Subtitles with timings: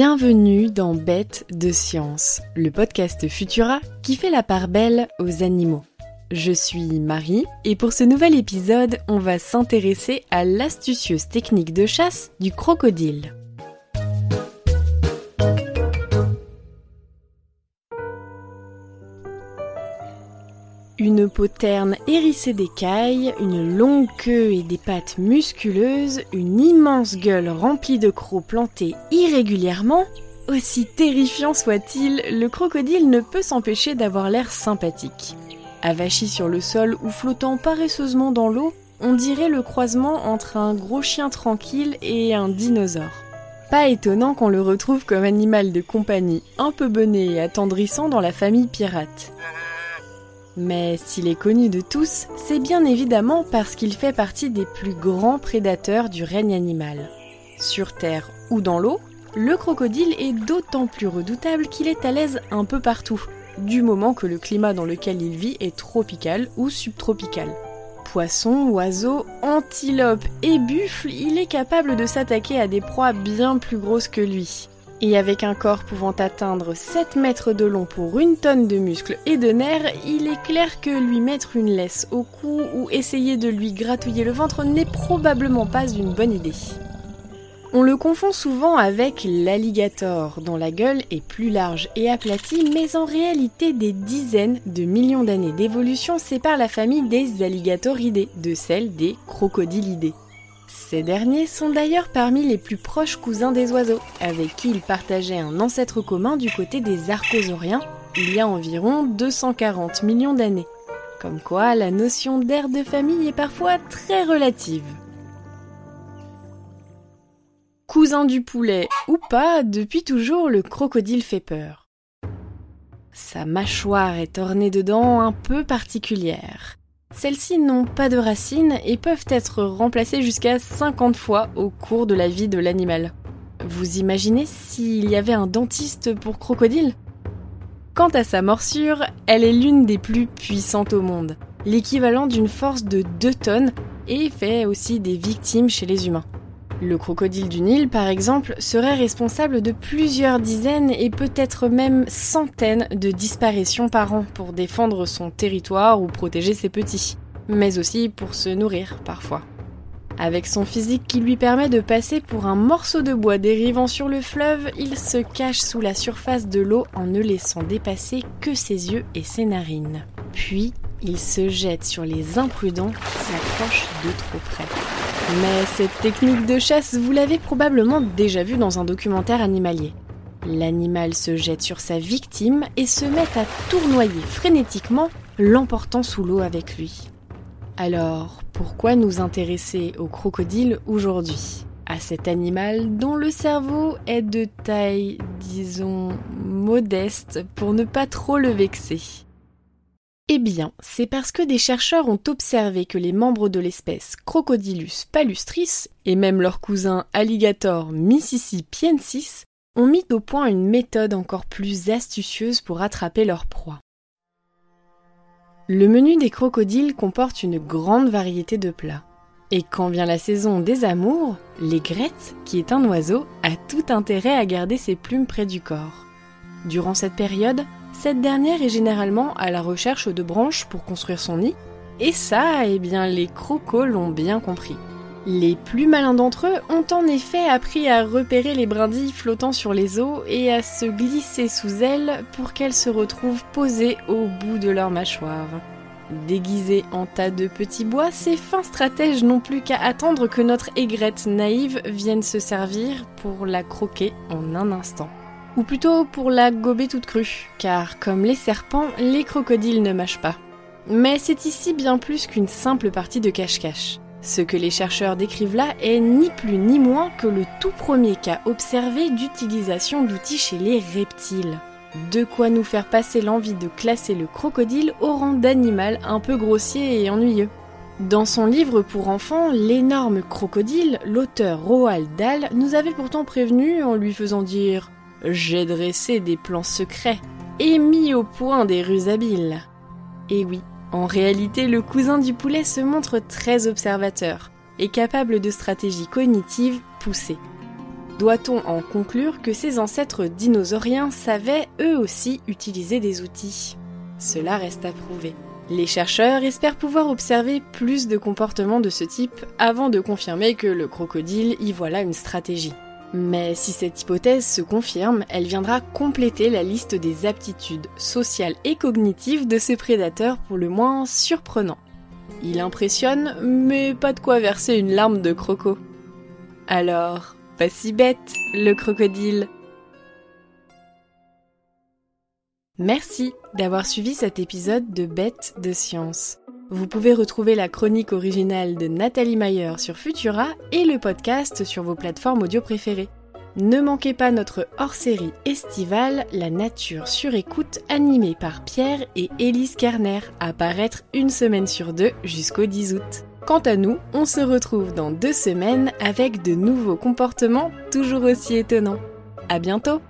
[0.00, 5.82] Bienvenue dans Bête de Science, le podcast Futura qui fait la part belle aux animaux.
[6.30, 11.84] Je suis Marie et pour ce nouvel épisode, on va s'intéresser à l'astucieuse technique de
[11.84, 13.34] chasse du crocodile.
[21.18, 27.48] Une peau terne hérissée d'écailles, une longue queue et des pattes musculeuses, une immense gueule
[27.48, 30.04] remplie de crocs plantés irrégulièrement,
[30.46, 35.34] aussi terrifiant soit-il, le crocodile ne peut s'empêcher d'avoir l'air sympathique.
[35.82, 40.72] Avachi sur le sol ou flottant paresseusement dans l'eau, on dirait le croisement entre un
[40.72, 43.24] gros chien tranquille et un dinosaure.
[43.72, 48.20] Pas étonnant qu'on le retrouve comme animal de compagnie un peu bené et attendrissant dans
[48.20, 49.32] la famille pirate.
[50.60, 54.92] Mais s'il est connu de tous, c'est bien évidemment parce qu'il fait partie des plus
[54.92, 57.08] grands prédateurs du règne animal.
[57.60, 58.98] Sur Terre ou dans l'eau,
[59.36, 63.24] le crocodile est d'autant plus redoutable qu'il est à l'aise un peu partout,
[63.58, 67.48] du moment que le climat dans lequel il vit est tropical ou subtropical.
[68.12, 73.78] Poissons, oiseaux, antilopes et buffles, il est capable de s'attaquer à des proies bien plus
[73.78, 74.68] grosses que lui.
[75.00, 79.16] Et avec un corps pouvant atteindre 7 mètres de long pour une tonne de muscles
[79.26, 83.36] et de nerfs, il est clair que lui mettre une laisse au cou ou essayer
[83.36, 86.52] de lui gratouiller le ventre n'est probablement pas une bonne idée.
[87.72, 92.96] On le confond souvent avec l'alligator, dont la gueule est plus large et aplatie, mais
[92.96, 98.96] en réalité des dizaines de millions d'années d'évolution séparent la famille des alligatoridés de celle
[98.96, 100.14] des crocodilidés.
[100.88, 105.38] Ces derniers sont d'ailleurs parmi les plus proches cousins des oiseaux, avec qui ils partageaient
[105.38, 107.82] un ancêtre commun du côté des archosauriens
[108.16, 110.66] il y a environ 240 millions d'années.
[111.20, 114.86] Comme quoi, la notion d'air de famille est parfois très relative.
[117.86, 121.86] Cousin du poulet ou pas, depuis toujours le crocodile fait peur.
[123.12, 126.77] Sa mâchoire est ornée de dents un peu particulières.
[127.14, 132.14] Celles-ci n'ont pas de racines et peuvent être remplacées jusqu'à 50 fois au cours de
[132.14, 133.12] la vie de l'animal.
[133.66, 136.94] Vous imaginez s'il y avait un dentiste pour crocodile?
[137.94, 142.84] Quant à sa morsure, elle est l'une des plus puissantes au monde, l'équivalent d'une force
[142.84, 143.72] de 2 tonnes
[144.06, 146.24] et fait aussi des victimes chez les humains.
[146.80, 152.86] Le crocodile du Nil, par exemple, serait responsable de plusieurs dizaines et peut-être même centaines
[152.92, 157.16] de disparitions par an pour défendre son territoire ou protéger ses petits,
[157.48, 159.42] mais aussi pour se nourrir parfois.
[160.20, 164.08] Avec son physique qui lui permet de passer pour un morceau de bois dérivant sur
[164.08, 168.54] le fleuve, il se cache sous la surface de l'eau en ne laissant dépasser que
[168.54, 170.04] ses yeux et ses narines.
[170.32, 170.72] Puis,
[171.02, 174.97] il se jette sur les imprudents qui s'approchent de trop près.
[175.28, 179.92] Mais cette technique de chasse, vous l'avez probablement déjà vue dans un documentaire animalier.
[180.46, 186.38] L'animal se jette sur sa victime et se met à tournoyer frénétiquement, l'emportant sous l'eau
[186.38, 187.10] avec lui.
[187.76, 191.66] Alors, pourquoi nous intéresser au crocodile aujourd'hui?
[191.84, 196.08] À cet animal dont le cerveau est de taille, disons,
[196.42, 199.26] modeste pour ne pas trop le vexer.
[200.30, 205.06] Eh bien, c'est parce que des chercheurs ont observé que les membres de l'espèce Crocodilus
[205.10, 209.44] palustris et même leur cousin Alligator mississippiensis
[209.74, 213.80] ont mis au point une méthode encore plus astucieuse pour attraper leur proie.
[215.66, 219.04] Le menu des crocodiles comporte une grande variété de plats.
[219.50, 224.34] Et quand vient la saison des amours, l'aigrette, qui est un oiseau, a tout intérêt
[224.34, 226.04] à garder ses plumes près du corps.
[226.66, 231.38] Durant cette période, cette dernière est généralement à la recherche de branches pour construire son
[231.38, 231.54] nid,
[232.00, 234.76] et ça, eh bien, les crocos l'ont bien compris.
[235.26, 239.74] Les plus malins d'entre eux ont en effet appris à repérer les brindilles flottant sur
[239.74, 244.58] les eaux et à se glisser sous elles pour qu'elles se retrouvent posées au bout
[244.58, 245.48] de leur mâchoire.
[246.26, 250.70] Déguisés en tas de petits bois, ces fins stratèges n'ont plus qu'à attendre que notre
[250.76, 255.10] aigrette naïve vienne se servir pour la croquer en un instant
[255.56, 260.20] ou plutôt pour la gober toute crue, car comme les serpents, les crocodiles ne mâchent
[260.20, 260.36] pas.
[260.88, 263.98] Mais c'est ici bien plus qu'une simple partie de cache-cache.
[264.20, 268.16] Ce que les chercheurs décrivent là est ni plus ni moins que le tout premier
[268.16, 271.58] cas observé d'utilisation d'outils chez les reptiles.
[272.10, 276.36] De quoi nous faire passer l'envie de classer le crocodile au rang d'animal un peu
[276.36, 277.48] grossier et ennuyeux.
[278.00, 283.94] Dans son livre pour enfants, L'énorme crocodile, l'auteur Roald Dahl nous avait pourtant prévenu en
[283.94, 284.90] lui faisant dire
[285.24, 287.20] j'ai dressé des plans secrets
[287.58, 289.62] et mis au point des ruses habiles.
[290.30, 290.60] Et oui,
[290.92, 296.80] en réalité, le cousin du poulet se montre très observateur et capable de stratégies cognitives
[297.00, 297.38] poussées.
[298.18, 303.76] Doit-on en conclure que ces ancêtres dinosauriens savaient eux aussi utiliser des outils?
[304.18, 305.34] Cela reste à prouver.
[305.70, 310.66] Les chercheurs espèrent pouvoir observer plus de comportements de ce type avant de confirmer que
[310.66, 312.72] le crocodile y voilà une stratégie.
[313.14, 318.76] Mais si cette hypothèse se confirme, elle viendra compléter la liste des aptitudes sociales et
[318.76, 321.78] cognitives de ce prédateur pour le moins surprenant.
[322.42, 325.78] Il impressionne, mais pas de quoi verser une larme de croco.
[326.66, 329.48] Alors, pas si bête, le crocodile.
[332.76, 336.38] Merci d'avoir suivi cet épisode de Bête de Science.
[336.70, 341.82] Vous pouvez retrouver la chronique originale de Nathalie Mayer sur Futura et le podcast sur
[341.82, 343.08] vos plateformes audio préférées.
[343.56, 349.76] Ne manquez pas notre hors-série estivale La nature sur écoute animée par Pierre et Élise
[349.76, 353.24] Kerner à paraître une semaine sur deux jusqu'au 10 août.
[353.46, 358.56] Quant à nous, on se retrouve dans deux semaines avec de nouveaux comportements toujours aussi
[358.56, 359.00] étonnants.
[359.48, 360.02] À bientôt!